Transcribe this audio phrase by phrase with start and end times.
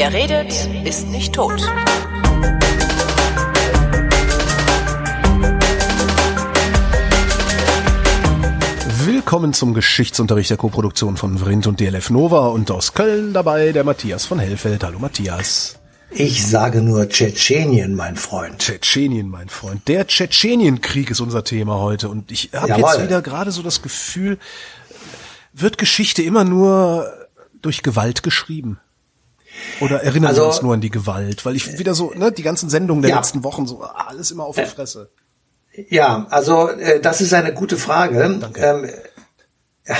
[0.00, 0.52] Wer redet,
[0.86, 1.60] ist nicht tot.
[9.04, 13.82] Willkommen zum Geschichtsunterricht der Koproduktion von Vrindt und DLF Nova und aus Köln dabei der
[13.82, 14.84] Matthias von Hellfeld.
[14.84, 15.80] Hallo Matthias.
[16.12, 18.60] Ich sage nur Tschetschenien, mein Freund.
[18.60, 19.88] Tschetschenien, mein Freund.
[19.88, 24.38] Der Tschetschenienkrieg ist unser Thema heute und ich habe jetzt wieder gerade so das Gefühl,
[25.52, 27.12] wird Geschichte immer nur
[27.62, 28.78] durch Gewalt geschrieben?
[29.80, 31.44] Oder erinnern also, wir uns nur an die Gewalt?
[31.44, 33.16] Weil ich wieder so, ne, die ganzen Sendungen der ja.
[33.16, 35.10] letzten Wochen so alles immer auf die Fresse.
[35.88, 38.38] Ja, also äh, das ist eine gute Frage.
[38.40, 38.60] Danke.
[38.60, 38.90] Ähm,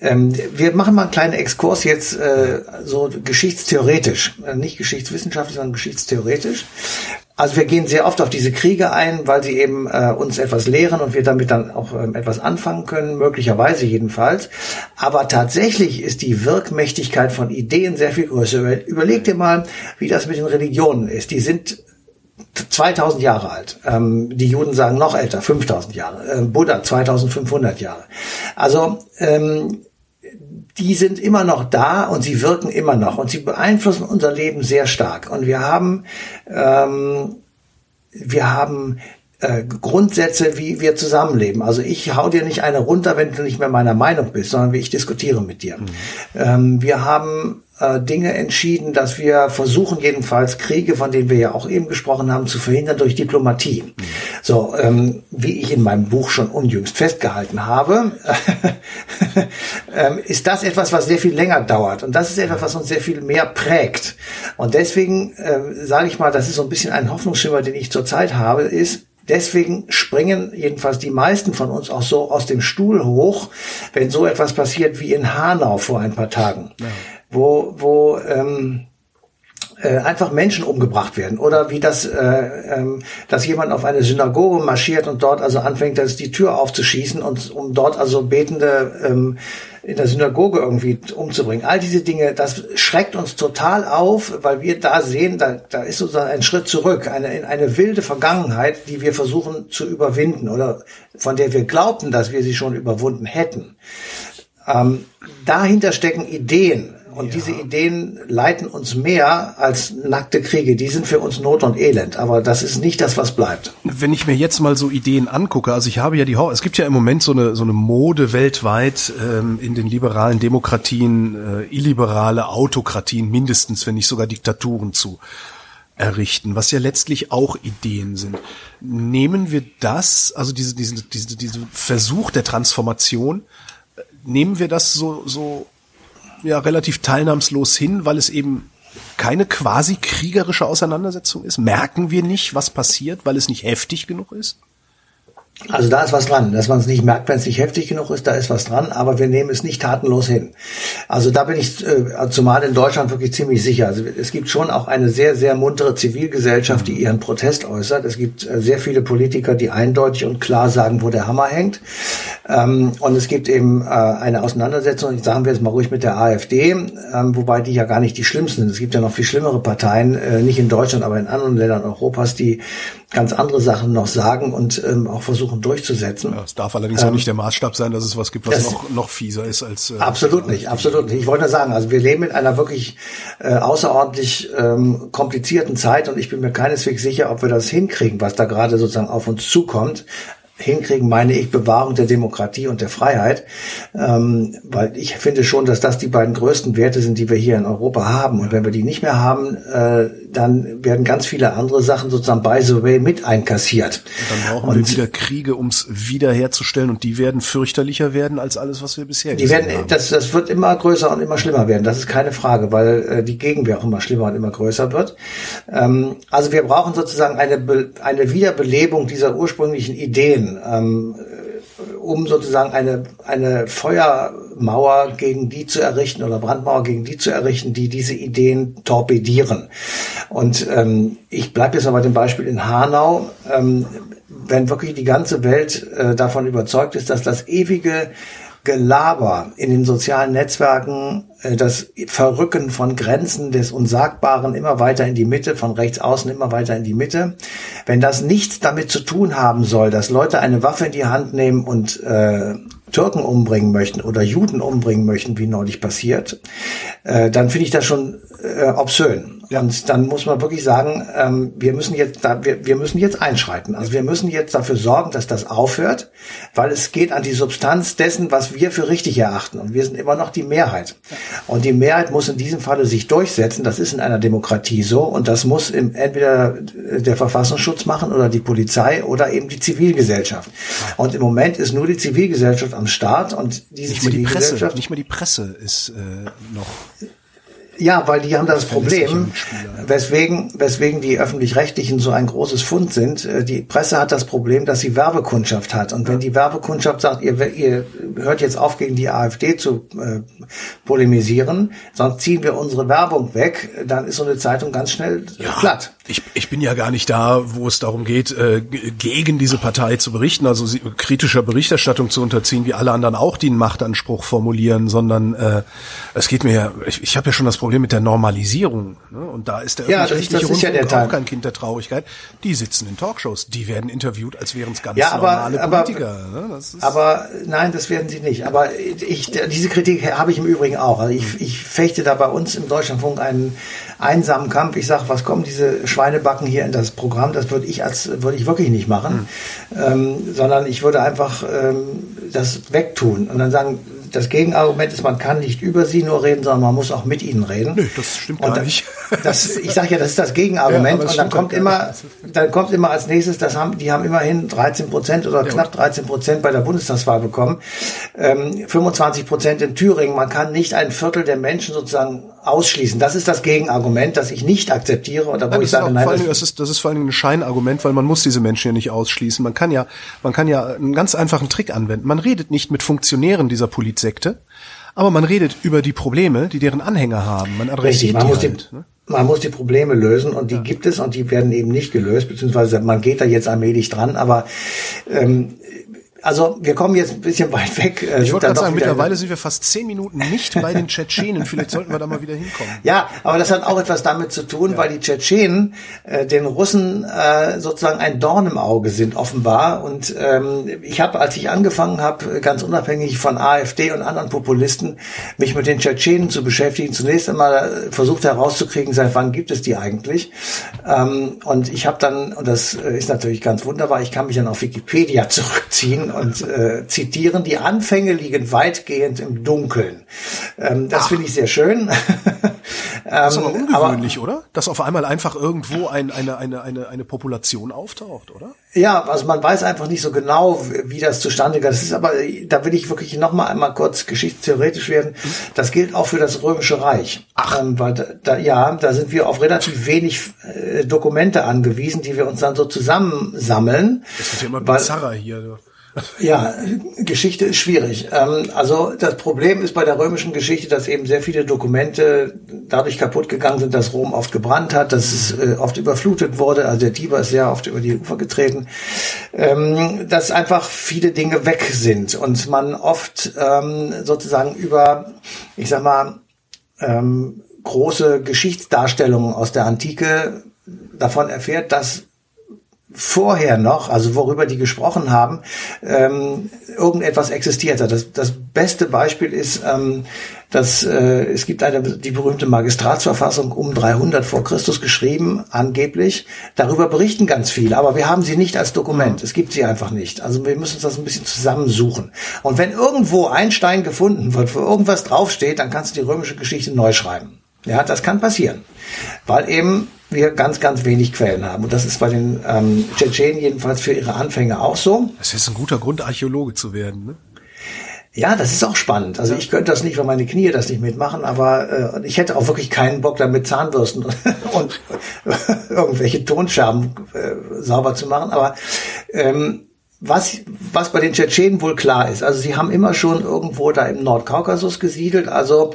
[0.00, 5.72] ähm, wir machen mal einen kleinen Exkurs jetzt äh, so geschichtstheoretisch, äh, nicht geschichtswissenschaftlich, sondern
[5.72, 6.66] geschichtstheoretisch.
[7.36, 10.68] Also wir gehen sehr oft auf diese Kriege ein, weil sie eben äh, uns etwas
[10.68, 14.50] lehren und wir damit dann auch ähm, etwas anfangen können, möglicherweise jedenfalls.
[14.96, 18.86] Aber tatsächlich ist die Wirkmächtigkeit von Ideen sehr viel größer.
[18.86, 19.64] Überleg dir mal,
[19.98, 21.32] wie das mit den Religionen ist.
[21.32, 21.82] Die sind
[22.70, 23.80] 2000 Jahre alt.
[23.84, 26.38] Ähm, die Juden sagen noch älter, 5000 Jahre.
[26.38, 28.04] Äh, Buddha 2500 Jahre.
[28.54, 29.80] Also ähm,
[30.78, 34.62] die sind immer noch da und sie wirken immer noch und sie beeinflussen unser Leben
[34.62, 35.30] sehr stark.
[35.30, 36.04] Und wir haben,
[36.48, 37.36] ähm,
[38.12, 38.98] wir haben
[39.40, 41.62] äh, Grundsätze, wie wir zusammenleben.
[41.62, 44.72] Also ich hau dir nicht eine runter, wenn du nicht mehr meiner Meinung bist, sondern
[44.72, 45.78] wie ich diskutiere mit dir.
[45.78, 45.86] Mhm.
[46.34, 51.68] Ähm, wir haben Dinge entschieden, dass wir versuchen, jedenfalls Kriege, von denen wir ja auch
[51.68, 53.82] eben gesprochen haben, zu verhindern durch Diplomatie.
[53.82, 54.02] Mhm.
[54.42, 58.12] So, ähm, wie ich in meinem Buch schon unjüngst festgehalten habe,
[59.96, 62.04] ähm, ist das etwas, was sehr viel länger dauert.
[62.04, 64.16] Und das ist etwas, was uns sehr viel mehr prägt.
[64.56, 67.90] Und deswegen äh, sage ich mal, das ist so ein bisschen ein Hoffnungsschimmer, den ich
[67.90, 73.04] zurzeit habe, ist, Deswegen springen jedenfalls die meisten von uns auch so aus dem Stuhl
[73.04, 73.48] hoch,
[73.92, 76.86] wenn so etwas passiert wie in Hanau vor ein paar Tagen, ja.
[77.30, 78.86] wo, wo ähm,
[79.84, 84.64] äh, einfach Menschen umgebracht werden oder wie das, äh, ähm, dass jemand auf eine Synagoge
[84.64, 89.38] marschiert und dort also anfängt, das die Tür aufzuschießen und um dort also Betende ähm,
[89.82, 91.66] in der Synagoge irgendwie umzubringen.
[91.66, 95.98] All diese Dinge, das schreckt uns total auf, weil wir da sehen, da, da ist
[95.98, 100.82] sozusagen ein Schritt zurück, eine, eine wilde Vergangenheit, die wir versuchen zu überwinden oder
[101.16, 103.76] von der wir glaubten, dass wir sie schon überwunden hätten.
[104.66, 105.04] Ähm,
[105.44, 107.32] dahinter stecken Ideen, und ja.
[107.32, 110.76] diese Ideen leiten uns mehr als nackte Kriege.
[110.76, 112.16] Die sind für uns Not und Elend.
[112.16, 113.72] Aber das ist nicht das, was bleibt.
[113.84, 116.76] Wenn ich mir jetzt mal so Ideen angucke, also ich habe ja die, es gibt
[116.76, 121.74] ja im Moment so eine, so eine Mode weltweit ähm, in den liberalen Demokratien, äh,
[121.74, 125.18] illiberale Autokratien mindestens, wenn nicht sogar Diktaturen zu
[125.96, 128.36] errichten, was ja letztlich auch Ideen sind.
[128.80, 133.42] Nehmen wir das, also diese, diese, diese, diese Versuch der Transformation,
[133.96, 135.66] äh, nehmen wir das so, so
[136.44, 138.70] ja relativ teilnahmslos hin, weil es eben
[139.16, 141.58] keine quasi kriegerische Auseinandersetzung ist?
[141.58, 144.58] Merken wir nicht, was passiert, weil es nicht heftig genug ist?
[145.68, 148.10] Also da ist was dran, dass man es nicht merkt, wenn es nicht heftig genug
[148.10, 150.50] ist, da ist was dran, aber wir nehmen es nicht tatenlos hin.
[151.06, 153.86] Also da bin ich äh, zumal in Deutschland wirklich ziemlich sicher.
[153.86, 158.04] Also es gibt schon auch eine sehr, sehr muntere Zivilgesellschaft, die ihren Protest äußert.
[158.04, 161.80] Es gibt äh, sehr viele Politiker, die eindeutig und klar sagen, wo der Hammer hängt.
[162.48, 166.18] Ähm, und es gibt eben äh, eine Auseinandersetzung, sagen wir jetzt mal ruhig mit der
[166.18, 168.70] AfD, ähm, wobei die ja gar nicht die schlimmsten sind.
[168.70, 171.84] Es gibt ja noch viel schlimmere Parteien, äh, nicht in Deutschland, aber in anderen Ländern
[171.84, 172.60] Europas, die
[173.14, 176.34] ganz andere Sachen noch sagen und ähm, auch versuchen durchzusetzen.
[176.34, 178.70] Ja, es darf allerdings ähm, auch nicht der Maßstab sein, dass es was gibt, was
[178.70, 179.90] noch, noch fieser ist als.
[179.90, 181.20] Äh, absolut nicht, absolut nicht.
[181.20, 182.96] Ich wollte nur sagen, also wir leben in einer wirklich
[183.38, 188.20] äh, außerordentlich ähm, komplizierten Zeit und ich bin mir keineswegs sicher, ob wir das hinkriegen,
[188.20, 190.04] was da gerade sozusagen auf uns zukommt
[190.56, 193.44] hinkriegen, meine ich, Bewahrung der Demokratie und der Freiheit.
[193.94, 197.56] Ähm, weil ich finde schon, dass das die beiden größten Werte sind, die wir hier
[197.56, 198.40] in Europa haben.
[198.40, 202.42] Und wenn wir die nicht mehr haben, äh, dann werden ganz viele andere Sachen sozusagen
[202.42, 204.02] by the way mit einkassiert.
[204.04, 206.90] Und dann brauchen und wir wieder Kriege, um es wiederherzustellen.
[206.90, 209.86] Und die werden fürchterlicher werden als alles, was wir bisher die werden, haben.
[209.88, 211.84] Das, das wird immer größer und immer schlimmer werden.
[211.84, 215.16] Das ist keine Frage, weil äh, die Gegenwehr auch immer schlimmer und immer größer wird.
[215.70, 221.16] Ähm, also wir brauchen sozusagen eine, eine Wiederbelebung dieser ursprünglichen Ideen Ideen, ähm,
[222.00, 227.72] um sozusagen eine, eine Feuermauer gegen die zu errichten oder Brandmauer gegen die zu errichten,
[227.72, 229.68] die diese Ideen torpedieren.
[230.28, 233.30] Und ähm, ich bleibe jetzt mal bei dem Beispiel in Hanau.
[233.52, 233.86] Ähm,
[234.46, 238.10] wenn wirklich die ganze Welt äh, davon überzeugt ist, dass das ewige
[238.64, 245.14] Gelaber in den sozialen Netzwerken, äh, das Verrücken von Grenzen des Unsagbaren immer weiter in
[245.14, 247.34] die Mitte, von rechts außen immer weiter in die Mitte.
[247.84, 251.34] Wenn das nichts damit zu tun haben soll, dass Leute eine Waffe in die Hand
[251.34, 252.54] nehmen und äh,
[252.90, 256.40] Türken umbringen möchten oder Juden umbringen möchten, wie neulich passiert,
[257.02, 259.42] äh, dann finde ich das schon äh, obszön.
[259.50, 259.60] Ja.
[259.60, 263.20] Und dann muss man wirklich sagen, ähm, wir müssen jetzt da, wir, wir müssen jetzt
[263.20, 263.74] einschreiten.
[263.74, 266.10] Also wir müssen jetzt dafür sorgen, dass das aufhört,
[266.54, 269.58] weil es geht an die Substanz dessen, was wir für richtig erachten.
[269.58, 270.96] Und wir sind immer noch die Mehrheit.
[271.46, 273.64] Und die Mehrheit muss in diesem Falle sich durchsetzen.
[273.64, 275.02] Das ist in einer Demokratie so.
[275.02, 280.50] Und das muss im, entweder der Verfassungsschutz machen oder die Polizei oder eben die Zivilgesellschaft.
[280.96, 284.52] Und im Moment ist nur die Zivilgesellschaft am Start und diese nicht Zivilgesellschaft.
[284.52, 286.66] Die Presse, nicht mal die Presse ist äh, noch
[287.78, 289.32] ja, weil die haben das Problem,
[289.86, 293.24] weswegen, weswegen die öffentlich-rechtlichen so ein großes Fund sind.
[293.24, 295.92] Äh, die Presse hat das Problem, dass sie Werbekundschaft hat.
[295.92, 297.86] Und wenn die Werbekundschaft sagt, ihr, ihr
[298.16, 300.20] hört jetzt auf, gegen die AfD zu äh,
[300.84, 305.52] polemisieren, sonst ziehen wir unsere Werbung weg, dann ist so eine Zeitung ganz schnell ja,
[305.52, 305.92] platt.
[306.06, 309.96] Ich, ich bin ja gar nicht da, wo es darum geht, äh, gegen diese Partei
[309.96, 314.22] zu berichten, also sie, kritischer Berichterstattung zu unterziehen, wie alle anderen auch, die einen Machtanspruch
[314.22, 315.62] formulieren, sondern äh,
[316.12, 318.96] es geht mir ja, ich, ich habe ja schon das Problem mit der Normalisierung.
[319.10, 319.20] Ne?
[319.20, 322.04] Und da ist der ja, öffentlich-rechtliche Rundfunk ja der auch kein Kind der Traurigkeit.
[322.42, 325.82] Die sitzen in Talkshows, die werden interviewt, als wären es ganz ja, aber, normale aber,
[325.82, 326.16] Politiker.
[326.32, 326.58] Ne?
[326.80, 328.46] aber nein, das werden sie nicht.
[328.46, 331.00] Aber ich, diese Kritik habe ich im Übrigen auch.
[331.00, 333.56] Also ich, ich fechte da bei uns im Deutschlandfunk einen
[333.98, 334.76] einsamen Kampf.
[334.76, 337.32] Ich sage, was kommen diese Schweinebacken hier in das Programm?
[337.32, 339.28] Das würde ich als würde ich wirklich nicht machen,
[339.70, 339.82] mhm.
[339.82, 343.78] ähm, sondern ich würde einfach ähm, das wegtun und dann sagen,
[344.14, 347.22] das Gegenargument ist, man kann nicht über sie nur reden, sondern man muss auch mit
[347.22, 347.74] ihnen reden.
[347.74, 348.84] Nö, das stimmt und gar nicht.
[349.22, 351.02] Das, ich sage ja, das ist das Gegenargument.
[351.02, 351.92] Ja, und dann kommt immer,
[352.32, 355.72] dann kommt immer als nächstes, das haben, die haben immerhin 13 Prozent oder ja, knapp
[355.72, 357.60] 13 Prozent bei der Bundestagswahl bekommen.
[358.16, 360.16] Ähm, 25 Prozent in Thüringen.
[360.16, 362.98] Man kann nicht ein Viertel der Menschen sozusagen ausschließen.
[362.98, 366.08] Das ist das Gegenargument, das ich nicht akzeptiere oder wo nein, ich sage, nein.
[366.08, 368.72] Allem, das, ist, das ist vor allem ein Scheinargument, weil man muss diese Menschen ja
[368.72, 369.42] nicht ausschließen.
[369.42, 369.86] Man kann ja,
[370.22, 372.06] man kann ja einen ganz einfachen Trick anwenden.
[372.06, 374.38] Man redet nicht mit Funktionären dieser Politsekte,
[374.94, 377.58] aber man redet über die Probleme, die deren Anhänger haben.
[377.58, 378.84] Man adressiert Richtig, man die muss halt, ne?
[379.06, 380.62] Man muss die Probleme lösen und die ja.
[380.62, 384.16] gibt es und die werden eben nicht gelöst, beziehungsweise man geht da jetzt allmählich dran,
[384.16, 384.46] aber
[385.10, 385.54] ähm,
[386.24, 388.02] also wir kommen jetzt ein bisschen weit weg.
[388.02, 391.44] Äh, ich wollte gerade sagen, mittlerweile sind wir fast zehn Minuten nicht bei den Tschetschenen.
[391.44, 392.72] Vielleicht sollten wir da mal wieder hinkommen.
[392.82, 394.76] Ja, aber das hat auch etwas damit zu tun, ja.
[394.78, 395.74] weil die Tschetschenen
[396.04, 399.84] äh, den Russen äh, sozusagen ein Dorn im Auge sind offenbar.
[399.84, 404.96] Und ähm, ich habe, als ich angefangen habe, ganz unabhängig von AfD und anderen Populisten,
[405.36, 409.76] mich mit den Tschetschenen zu beschäftigen, zunächst einmal versucht herauszukriegen, seit wann gibt es die
[409.76, 410.32] eigentlich.
[410.86, 414.48] Ähm, und ich habe dann, und das ist natürlich ganz wunderbar, ich kann mich dann
[414.48, 420.04] auf Wikipedia zurückziehen und äh, zitieren, die Anfänge liegen weitgehend im Dunkeln.
[420.58, 421.90] Ähm, das finde ich sehr schön.
[423.04, 424.42] das ist aber ähm, ungewöhnlich, aber, oder?
[424.52, 428.54] Dass auf einmal einfach irgendwo ein, eine, eine, eine, eine Population auftaucht, oder?
[428.72, 431.70] Ja, also man weiß einfach nicht so genau, wie das zustande kam.
[431.70, 432.12] Das ist aber,
[432.46, 435.14] da will ich wirklich noch mal einmal kurz geschichtstheoretisch werden.
[435.54, 437.26] Das gilt auch für das Römische Reich.
[437.34, 437.60] Ach.
[437.60, 442.16] Ähm, weil da, da, ja, da sind wir auf relativ wenig äh, Dokumente angewiesen, die
[442.16, 444.04] wir uns dann so zusammensammeln.
[444.18, 445.58] Das wird ja immer bizarrer hier.
[446.18, 446.54] Ja,
[446.98, 448.08] Geschichte ist schwierig.
[448.10, 452.34] Ähm, also das Problem ist bei der römischen Geschichte, dass eben sehr viele Dokumente
[452.68, 456.66] dadurch kaputt gegangen sind, dass Rom oft gebrannt hat, dass es äh, oft überflutet wurde.
[456.66, 458.66] Also der Tiber ist sehr oft über die Ufer getreten.
[459.32, 465.12] Ähm, dass einfach viele Dinge weg sind und man oft ähm, sozusagen über,
[465.56, 466.20] ich sag mal,
[467.62, 470.42] große Geschichtsdarstellungen aus der Antike
[470.92, 472.02] davon erfährt, dass
[472.94, 475.40] vorher noch, also worüber die gesprochen haben,
[475.82, 477.90] ähm, irgendetwas existiert hat.
[477.90, 480.04] Das, das beste Beispiel ist, ähm,
[480.50, 486.26] dass äh, es gibt eine die berühmte Magistratsverfassung um 300 vor Christus geschrieben, angeblich.
[486.54, 489.22] Darüber berichten ganz viele, aber wir haben sie nicht als Dokument.
[489.24, 490.20] Es gibt sie einfach nicht.
[490.20, 492.12] Also wir müssen uns das ein bisschen zusammensuchen.
[492.44, 496.36] Und wenn irgendwo ein Stein gefunden wird, wo irgendwas draufsteht, dann kannst du die römische
[496.36, 497.40] Geschichte neu schreiben.
[497.66, 498.62] Ja, das kann passieren,
[499.26, 501.64] weil eben wir ganz, ganz wenig Quellen haben.
[501.64, 505.10] Und das ist bei den ähm, Tschetschenen jedenfalls für ihre Anfänge auch so.
[505.18, 507.16] Das ist ein guter Grund, Archäologe zu werden, ne?
[508.16, 509.18] Ja, das ist auch spannend.
[509.18, 512.36] Also ich könnte das nicht, weil meine Knie das nicht mitmachen, aber äh, ich hätte
[512.36, 514.04] auch wirklich keinen Bock, damit Zahnbürsten
[514.52, 514.80] und
[515.68, 518.30] irgendwelche Tonscherben äh, sauber zu machen.
[518.30, 518.54] Aber
[519.12, 519.66] ähm,
[520.00, 520.42] was,
[520.72, 524.04] was bei den Tschetschenen wohl klar ist, also sie haben immer schon irgendwo da im
[524.04, 525.74] Nordkaukasus gesiedelt, also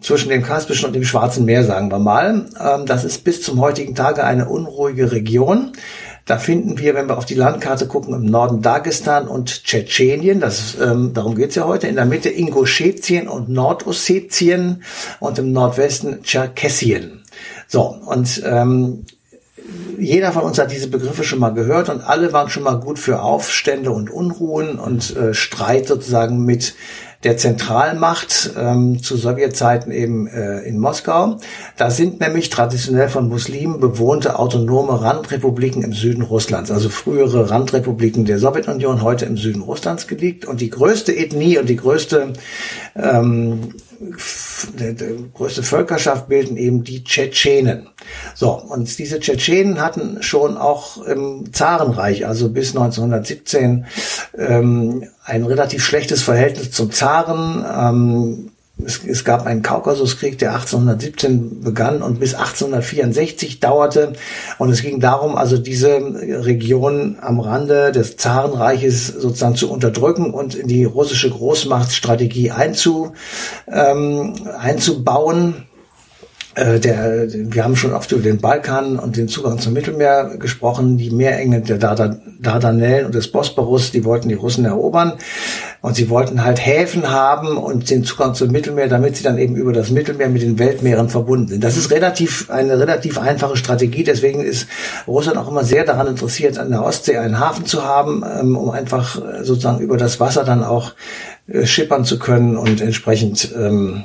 [0.00, 2.46] zwischen dem Kaspischen und dem Schwarzen Meer, sagen wir mal.
[2.58, 5.72] Ähm, das ist bis zum heutigen Tage eine unruhige Region.
[6.26, 10.76] Da finden wir, wenn wir auf die Landkarte gucken, im Norden Dagestan und Tschetschenien, das,
[10.80, 14.84] ähm, darum geht's ja heute, in der Mitte Ingushetien und Nordossetien
[15.18, 17.22] und im Nordwesten Tscherkessien.
[17.66, 19.06] So, und ähm,
[19.98, 22.98] jeder von uns hat diese Begriffe schon mal gehört und alle waren schon mal gut
[22.98, 26.74] für Aufstände und Unruhen und äh, Streit sozusagen mit
[27.22, 31.38] der Zentralmacht ähm, zu Sowjetzeiten eben äh, in Moskau.
[31.76, 38.24] Da sind nämlich traditionell von Muslimen bewohnte autonome Randrepubliken im Süden Russlands, also frühere Randrepubliken
[38.24, 40.46] der Sowjetunion, heute im Süden Russlands gelegt.
[40.46, 42.32] Und die größte Ethnie und die größte
[42.96, 43.74] ähm,
[44.78, 44.94] der
[45.34, 47.88] größte Völkerschaft bilden eben die Tschetschenen.
[48.34, 53.86] So, und diese Tschetschenen hatten schon auch im Zarenreich, also bis 1917,
[54.36, 57.64] ähm, ein relativ schlechtes Verhältnis zum Zaren.
[57.64, 58.49] Ähm,
[58.84, 64.12] es, es gab einen Kaukasuskrieg, der 1817 begann und bis 1864 dauerte.
[64.58, 70.54] Und es ging darum, also diese Region am Rande des Zarenreiches sozusagen zu unterdrücken und
[70.54, 73.12] in die russische Großmachtsstrategie einzu,
[73.68, 75.66] ähm, einzubauen.
[76.56, 80.98] Äh, der, wir haben schon oft über den Balkan und den Zugang zum Mittelmeer gesprochen.
[80.98, 85.12] Die Meerenge der Dardanellen und des Bosporus, die wollten die Russen erobern.
[85.80, 89.54] Und sie wollten halt Häfen haben und den Zugang zum Mittelmeer, damit sie dann eben
[89.54, 91.64] über das Mittelmeer mit den Weltmeeren verbunden sind.
[91.64, 94.02] Das ist relativ, eine relativ einfache Strategie.
[94.02, 94.66] Deswegen ist
[95.06, 98.70] Russland auch immer sehr daran interessiert, an der Ostsee einen Hafen zu haben, ähm, um
[98.70, 100.92] einfach äh, sozusagen über das Wasser dann auch
[101.46, 104.04] äh, schippern zu können und entsprechend ähm,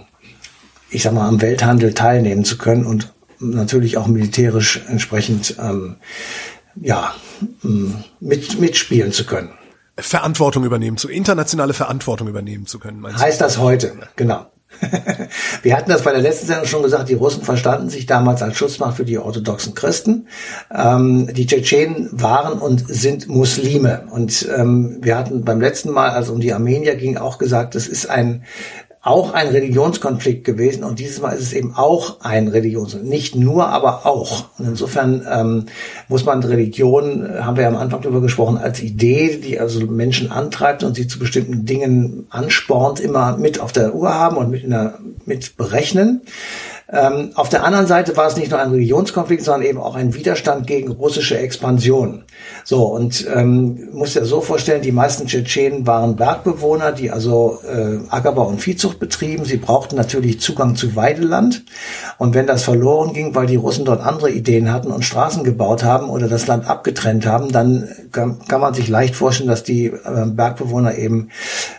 [0.90, 5.98] ich sag mal, am Welthandel teilnehmen zu können und natürlich auch militärisch entsprechend ähm,
[6.76, 7.14] ja,
[8.20, 9.52] mit, mitspielen zu können.
[9.98, 13.06] Verantwortung übernehmen zu, internationale Verantwortung übernehmen zu können.
[13.18, 14.48] Heißt das heute, genau.
[15.62, 18.58] Wir hatten das bei der letzten Sendung schon gesagt, die Russen verstanden sich damals als
[18.58, 20.28] Schutzmacht für die orthodoxen Christen.
[20.74, 24.04] Ähm, die Tschetschenen waren und sind Muslime.
[24.10, 27.88] Und ähm, wir hatten beim letzten Mal, als um die Armenier ging, auch gesagt, das
[27.88, 28.44] ist ein
[29.06, 33.14] auch ein Religionskonflikt gewesen und dieses Mal ist es eben auch ein Religionskonflikt.
[33.14, 34.46] Nicht nur, aber auch.
[34.58, 35.66] Und insofern ähm,
[36.08, 39.86] muss man Religion, äh, haben wir ja am Anfang darüber gesprochen, als Idee, die also
[39.86, 44.50] Menschen antreibt und sie zu bestimmten Dingen anspornt, immer mit auf der Uhr haben und
[44.50, 44.98] mit, in der,
[45.28, 46.22] mit berechnen.
[46.88, 50.14] Ähm, auf der anderen Seite war es nicht nur ein Religionskonflikt, sondern eben auch ein
[50.14, 52.24] Widerstand gegen russische Expansion.
[52.64, 57.98] So, und ähm, muss ja so vorstellen, die meisten Tschetschenen waren Bergbewohner, die also äh,
[58.10, 59.46] Ackerbau und Viehzucht betrieben.
[59.46, 61.66] Sie brauchten natürlich Zugang zu Weideland.
[62.20, 65.84] Und wenn das verloren ging, weil die Russen dort andere Ideen hatten und Straßen gebaut
[65.84, 69.88] haben oder das Land abgetrennt haben, dann kann, kann man sich leicht vorstellen, dass die
[69.88, 71.30] äh, Bergbewohner eben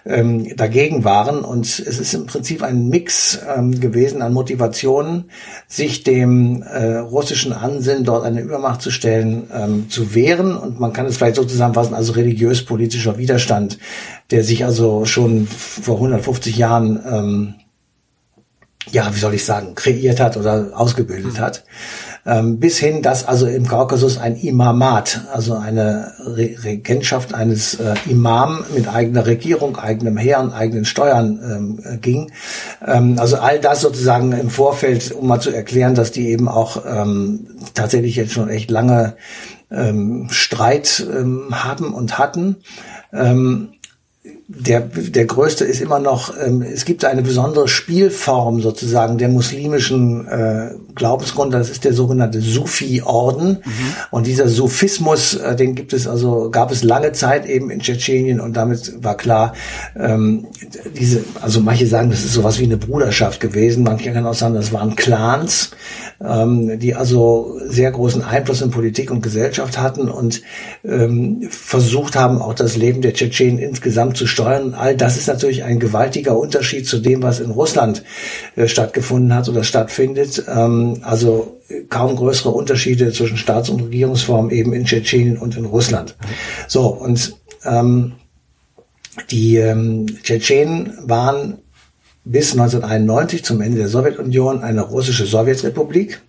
[0.04, 1.44] ähm, dagegen waren.
[1.44, 5.24] Und es ist im Prinzip ein Mix ähm, gewesen an Motivation Option,
[5.66, 10.56] sich dem äh, russischen Ansinnen, dort eine Übermacht zu stellen, ähm, zu wehren.
[10.56, 13.78] Und man kann es vielleicht so zusammenfassen, also religiös-politischer Widerstand,
[14.30, 17.54] der sich also schon vor 150 Jahren ähm,
[18.92, 21.40] ja, wie soll ich sagen, kreiert hat oder ausgebildet mhm.
[21.40, 21.64] hat
[22.58, 28.64] bis hin, dass also im Kaukasus ein Imamat, also eine Re Regentschaft eines äh, Imam
[28.74, 32.32] mit eigener Regierung, eigenem Heer und eigenen Steuern ähm, äh, ging.
[32.84, 36.82] Ähm, also all das sozusagen im Vorfeld, um mal zu erklären, dass die eben auch
[36.84, 39.16] ähm, tatsächlich jetzt schon echt lange
[39.70, 42.56] ähm, Streit ähm, haben und hatten.
[44.48, 50.28] Der, der größte ist immer noch, ähm, es gibt eine besondere Spielform sozusagen der muslimischen
[50.28, 53.58] äh, Glaubensgründe, das ist der sogenannte Sufi-Orden.
[53.64, 53.94] Mhm.
[54.12, 58.38] Und dieser Sufismus, äh, den gibt es also, gab es lange Zeit eben in Tschetschenien
[58.38, 59.52] und damit war klar,
[59.98, 60.46] ähm,
[60.96, 64.54] diese, also manche sagen, das ist sowas wie eine Bruderschaft gewesen, manche können auch sagen,
[64.54, 65.72] das waren Clans,
[66.24, 70.40] ähm, die also sehr großen Einfluss in Politik und Gesellschaft hatten und
[70.84, 74.74] ähm, versucht haben, auch das Leben der Tschetschenen insgesamt zu steuern.
[74.74, 78.02] All das ist natürlich ein gewaltiger Unterschied zu dem, was in Russland
[78.54, 80.44] äh, stattgefunden hat oder stattfindet.
[80.46, 81.56] Ähm, also
[81.88, 86.16] kaum größere Unterschiede zwischen Staats- und Regierungsformen eben in Tschetschenien und in Russland.
[86.68, 88.12] So, und ähm,
[89.30, 91.58] die ähm, Tschetschenen waren
[92.24, 96.20] bis 1991 zum Ende der Sowjetunion eine russische Sowjetrepublik.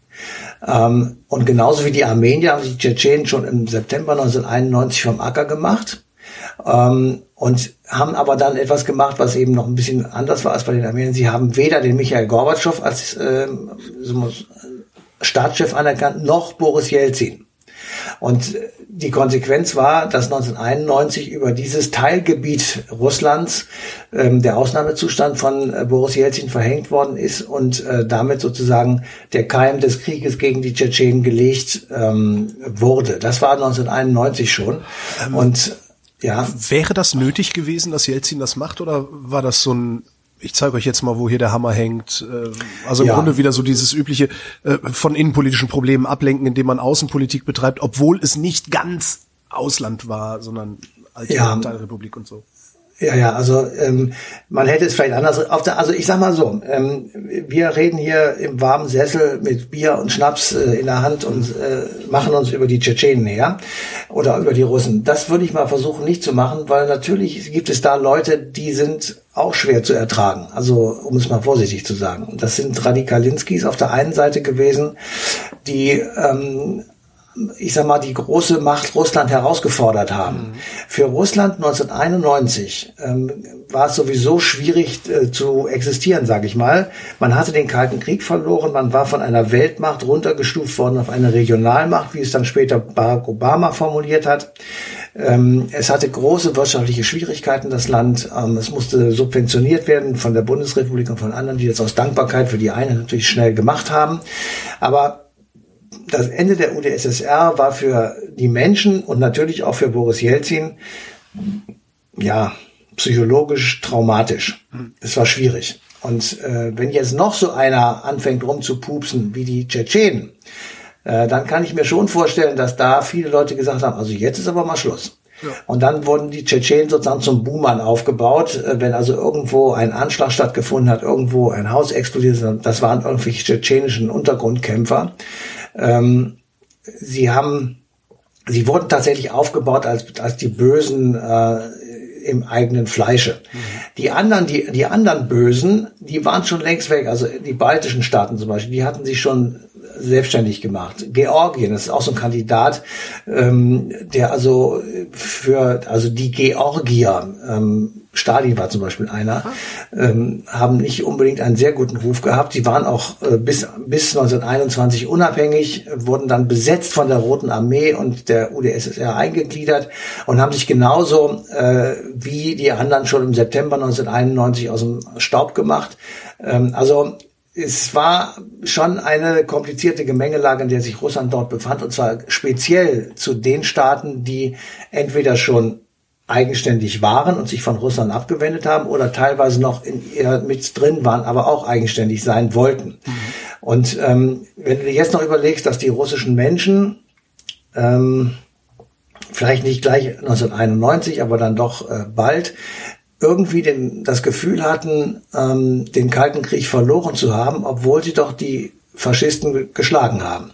[0.65, 5.19] Ähm, und genauso wie die Armenier haben sich die Tschetschenen schon im September 1991 vom
[5.19, 6.06] Acker gemacht.
[6.65, 10.63] Ähm, und haben aber dann etwas gemacht, was eben noch ein bisschen anders war als
[10.63, 11.13] bei den Armeniern.
[11.13, 13.47] Sie haben weder den Michael Gorbatschow als äh,
[15.21, 17.45] Staatschef anerkannt, noch Boris Jelzin.
[18.19, 18.55] Und
[18.89, 23.67] die Konsequenz war, dass 1991 über dieses Teilgebiet Russlands
[24.11, 29.03] ähm, der Ausnahmezustand von äh, Boris Jelzin verhängt worden ist und äh, damit sozusagen
[29.33, 33.19] der Keim des Krieges gegen die Tschetschenen gelegt ähm, wurde.
[33.19, 34.81] Das war 1991 schon.
[35.25, 35.75] Ähm, und
[36.21, 36.47] ja.
[36.69, 40.03] Wäre das nötig gewesen, dass Jelzin das macht, oder war das so ein
[40.39, 42.25] ich zeige euch jetzt mal, wo hier der Hammer hängt.
[42.29, 42.51] Äh,
[42.87, 43.15] also im ja.
[43.15, 44.29] Grunde wieder so dieses übliche
[44.63, 50.41] äh, von innenpolitischen Problemen ablenken, indem man Außenpolitik betreibt, obwohl es nicht ganz Ausland war,
[50.41, 50.77] sondern
[51.13, 51.53] alte ja.
[51.53, 52.43] Republik und so.
[52.99, 54.13] Ja, ja, also ähm,
[54.49, 55.47] man hätte es vielleicht anders.
[55.51, 57.11] Auf der, also ich sag mal so, ähm,
[57.47, 61.43] wir reden hier im warmen Sessel mit Bier und Schnaps äh, in der Hand und
[61.57, 63.57] äh, machen uns über die Tschetschenen her
[64.09, 65.03] oder über die Russen.
[65.03, 68.73] Das würde ich mal versuchen nicht zu machen, weil natürlich gibt es da Leute, die
[68.73, 70.47] sind auch schwer zu ertragen.
[70.51, 72.37] Also um es mal vorsichtig zu sagen.
[72.37, 74.97] Das sind Radikalinskis auf der einen Seite gewesen,
[75.67, 76.83] die ähm,
[77.57, 80.37] ich sag mal, die große Macht Russland herausgefordert haben.
[80.37, 80.53] Mhm.
[80.87, 86.89] Für Russland 1991 ähm, war es sowieso schwierig äh, zu existieren, sage ich mal.
[87.19, 91.33] Man hatte den Kalten Krieg verloren, man war von einer Weltmacht runtergestuft worden auf eine
[91.33, 94.53] Regionalmacht, wie es dann später Barack Obama formuliert hat.
[95.15, 98.29] Ähm, es hatte große wirtschaftliche Schwierigkeiten, das Land.
[98.35, 102.49] Ähm, es musste subventioniert werden von der Bundesrepublik und von anderen, die das aus Dankbarkeit
[102.49, 104.19] für die eine natürlich schnell gemacht haben.
[104.79, 105.26] Aber
[106.09, 110.77] das Ende der UdSSR war für die Menschen und natürlich auch für Boris Jelzin
[112.17, 112.53] ja
[112.95, 114.67] psychologisch traumatisch.
[115.01, 115.79] Es war schwierig.
[116.01, 120.31] Und äh, wenn jetzt noch so einer anfängt rumzupupsen wie die Tschetschenen,
[121.03, 124.39] äh, dann kann ich mir schon vorstellen, dass da viele Leute gesagt haben, also jetzt
[124.39, 125.17] ist aber mal Schluss.
[125.41, 125.49] Ja.
[125.67, 128.55] Und dann wurden die Tschetschenen sozusagen zum Boomern aufgebaut.
[128.55, 133.43] Äh, wenn also irgendwo ein Anschlag stattgefunden hat, irgendwo ein Haus explodiert, das waren irgendwelche
[133.43, 135.13] tschetschenischen Untergrundkämpfer.
[135.77, 136.37] Ähm,
[136.83, 137.83] sie haben,
[138.47, 141.59] sie wurden tatsächlich aufgebaut als, als die Bösen äh,
[142.27, 143.41] im eigenen Fleische.
[143.51, 143.57] Mhm.
[143.97, 147.07] Die anderen, die, die anderen Bösen, die waren schon längst weg.
[147.07, 149.61] Also die baltischen Staaten zum Beispiel, die hatten sich schon
[149.99, 151.07] selbstständig gemacht.
[151.13, 152.83] Georgien, das ist auch so ein Kandidat,
[153.25, 154.81] ähm, der also
[155.11, 159.43] für, also die Georgier, ähm, Stalin war zum Beispiel einer,
[159.95, 162.53] ähm, haben nicht unbedingt einen sehr guten Ruf gehabt.
[162.53, 167.93] Sie waren auch äh, bis, bis 1921 unabhängig, wurden dann besetzt von der Roten Armee
[167.93, 169.89] und der UdSSR eingegliedert
[170.25, 175.55] und haben sich genauso äh, wie die anderen schon im September 1991 aus dem Staub
[175.55, 175.97] gemacht.
[176.43, 177.17] Ähm, also
[177.53, 183.15] es war schon eine komplizierte Gemengelage, in der sich Russland dort befand, und zwar speziell
[183.15, 184.55] zu den Staaten, die
[184.91, 185.81] entweder schon
[186.27, 191.05] eigenständig waren und sich von Russland abgewendet haben oder teilweise noch in ihr mit drin
[191.05, 192.99] waren, aber auch eigenständig sein wollten.
[193.05, 193.13] Mhm.
[193.61, 196.99] Und ähm, wenn du dir jetzt noch überlegst, dass die russischen Menschen
[197.75, 198.33] ähm,
[199.31, 202.53] vielleicht nicht gleich 1991, aber dann doch äh, bald
[203.21, 208.33] irgendwie den, das Gefühl hatten, ähm, den Kalten Krieg verloren zu haben, obwohl sie doch
[208.33, 210.51] die Faschisten geschlagen haben.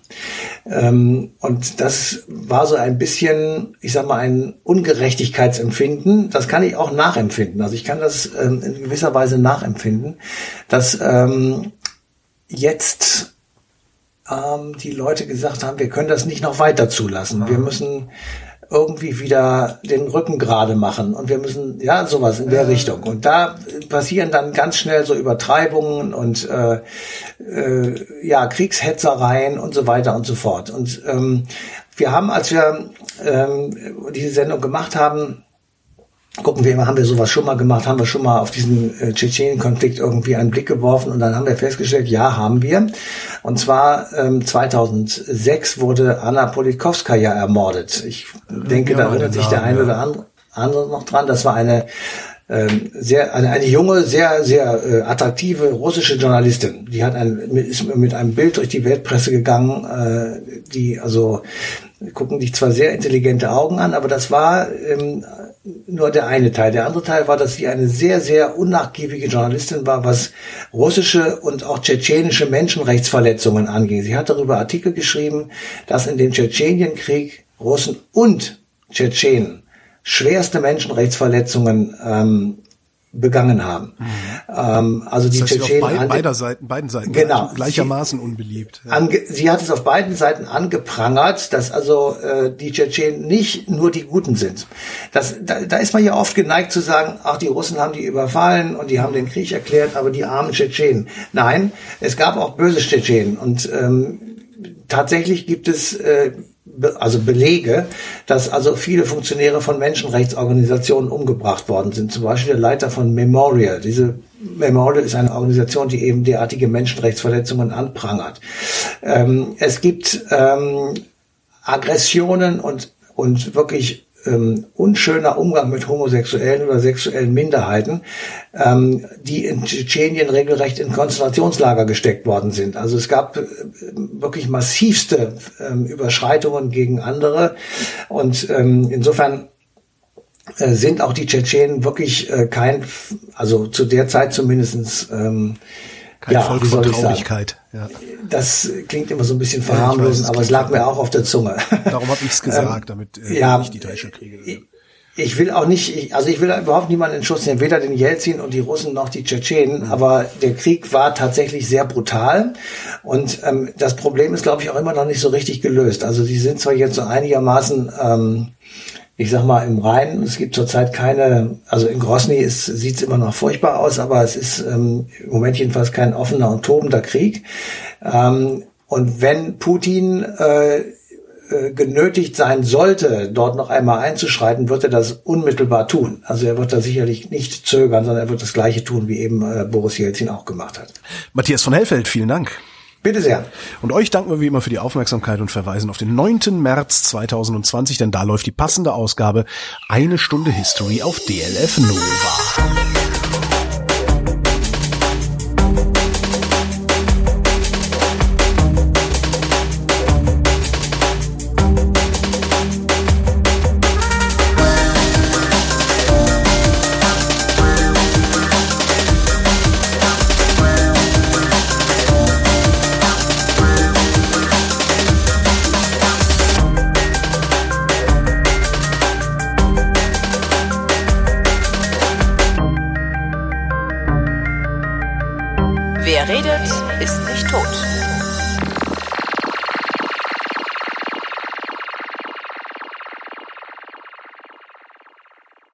[0.65, 6.29] Ähm, und das war so ein bisschen, ich sag mal, ein Ungerechtigkeitsempfinden.
[6.29, 7.62] Das kann ich auch nachempfinden.
[7.62, 10.17] Also ich kann das ähm, in gewisser Weise nachempfinden,
[10.67, 11.71] dass ähm,
[12.49, 13.34] jetzt
[14.29, 17.47] ähm, die Leute gesagt haben, wir können das nicht noch weiter zulassen.
[17.47, 18.10] Wir müssen
[18.73, 21.13] irgendwie wieder den Rücken gerade machen.
[21.13, 22.63] Und wir müssen ja sowas in der.
[22.63, 23.03] Richtung.
[23.03, 23.55] Und da
[23.89, 26.79] passieren dann ganz schnell so Übertreibungen und äh,
[27.39, 30.69] äh, ja Kriegshetzereien und so weiter und so fort.
[30.69, 31.43] Und ähm,
[31.97, 32.89] wir haben als wir
[33.23, 33.75] ähm,
[34.15, 35.43] diese Sendung gemacht haben
[36.41, 38.99] gucken wir immer, haben wir sowas schon mal gemacht, haben wir schon mal auf diesen
[38.99, 42.87] äh, Tschetschenien-Konflikt irgendwie einen Blick geworfen und dann haben wir festgestellt, ja, haben wir.
[43.43, 48.03] Und zwar ähm, 2006 wurde Anna Politkovskaya ermordet.
[48.07, 51.27] Ich denke, ja, da erinnert sich der eine oder andere, andere noch dran.
[51.27, 51.85] Das war eine
[52.49, 56.87] ähm, sehr eine, eine junge, sehr sehr äh, attraktive russische Journalistin.
[56.91, 61.43] Die hat ein, ist mit einem Bild durch die Weltpresse gegangen, äh, die also
[62.13, 65.23] gucken dich zwar sehr intelligente Augen an, aber das war ähm,
[65.63, 66.71] nur der eine Teil.
[66.71, 70.32] Der andere Teil war, dass sie eine sehr, sehr unnachgiebige Journalistin war, was
[70.73, 74.04] russische und auch tschetschenische Menschenrechtsverletzungen anging.
[74.04, 75.52] Sie hat darüber Artikel geschrieben,
[75.88, 78.60] dass in dem Tschetschenienkrieg Russen und
[78.91, 79.63] Tschetschenen
[80.04, 82.58] schwerste Menschenrechtsverletzungen ähm,
[83.13, 83.93] begangen haben.
[83.99, 84.06] Mhm.
[84.49, 88.82] Ähm, also das die Tschetschenen beid, beider Seiten, beiden Seiten genau, gleichermaßen sie, unbeliebt.
[88.89, 89.08] Ja.
[89.28, 94.04] Sie hat es auf beiden Seiten angeprangert, dass also äh, die Tschetschenen nicht nur die
[94.04, 94.67] Guten sind.
[95.12, 98.04] Das, da, da ist man ja oft geneigt zu sagen, ach die Russen haben die
[98.04, 101.08] überfallen und die haben den Krieg erklärt, aber die armen Tschetschenen.
[101.34, 104.19] Nein, es gab auch böse Tschetschenen und ähm,
[104.88, 106.32] tatsächlich gibt es äh,
[106.99, 107.86] also Belege,
[108.26, 112.12] dass also viele Funktionäre von Menschenrechtsorganisationen umgebracht worden sind.
[112.12, 113.82] Zum Beispiel der Leiter von Memorial.
[113.82, 118.39] Diese Memorial ist eine Organisation, die eben derartige Menschenrechtsverletzungen anprangert.
[119.02, 120.93] Ähm, es gibt ähm,
[121.63, 128.01] Aggressionen und, und wirklich ähm, unschöner Umgang mit homosexuellen oder sexuellen Minderheiten,
[128.53, 132.77] ähm, die in Tschetschenien regelrecht in Konzentrationslager gesteckt worden sind.
[132.77, 133.43] Also es gab äh,
[133.95, 137.55] wirklich massivste ähm, Überschreitungen gegen andere
[138.09, 139.49] und ähm, insofern
[140.57, 142.83] äh, sind auch die Tschetschenen wirklich äh, kein,
[143.36, 145.55] also zu der Zeit zumindestens ähm,
[146.23, 147.57] kein ja, Volk von Traurigkeit.
[147.73, 147.89] Ja.
[148.29, 151.25] Das klingt immer so ein bisschen verharmlosend, ja, aber es lag mir auch auf der
[151.25, 151.57] Zunge.
[151.83, 154.38] Darum habe ich es gesagt, damit äh, ja, ich die Tasche kriege.
[154.45, 154.62] Ich,
[155.15, 157.93] ich will auch nicht, ich, also ich will überhaupt niemanden in Schutz nehmen, weder den
[157.93, 159.91] Jelzin und die Russen noch die Tschetschenen, mhm.
[159.91, 162.53] aber der Krieg war tatsächlich sehr brutal
[163.03, 166.05] und ähm, das Problem ist, glaube ich, auch immer noch nicht so richtig gelöst.
[166.05, 168.53] Also die sind zwar jetzt so einigermaßen ähm,
[169.15, 173.19] ich sag mal, im Rhein, es gibt zurzeit keine, also in Grosny sieht es immer
[173.19, 177.43] noch furchtbar aus, aber es ist ähm, im Moment jedenfalls kein offener und tobender Krieg.
[178.04, 180.78] Ähm, und wenn Putin äh,
[181.54, 186.23] äh, genötigt sein sollte, dort noch einmal einzuschreiten, wird er das unmittelbar tun.
[186.26, 189.41] Also er wird da sicherlich nicht zögern, sondern er wird das Gleiche tun, wie eben
[189.41, 190.93] äh, Boris Jelzin auch gemacht hat.
[191.34, 192.52] Matthias von Hellfeld, vielen Dank.
[193.03, 193.45] Bitte sehr.
[193.81, 196.61] Und euch danken wir wie immer für die Aufmerksamkeit und verweisen auf den 9.
[196.61, 199.43] März 2020, denn da läuft die passende Ausgabe
[199.89, 203.12] Eine Stunde History auf DLF Nova.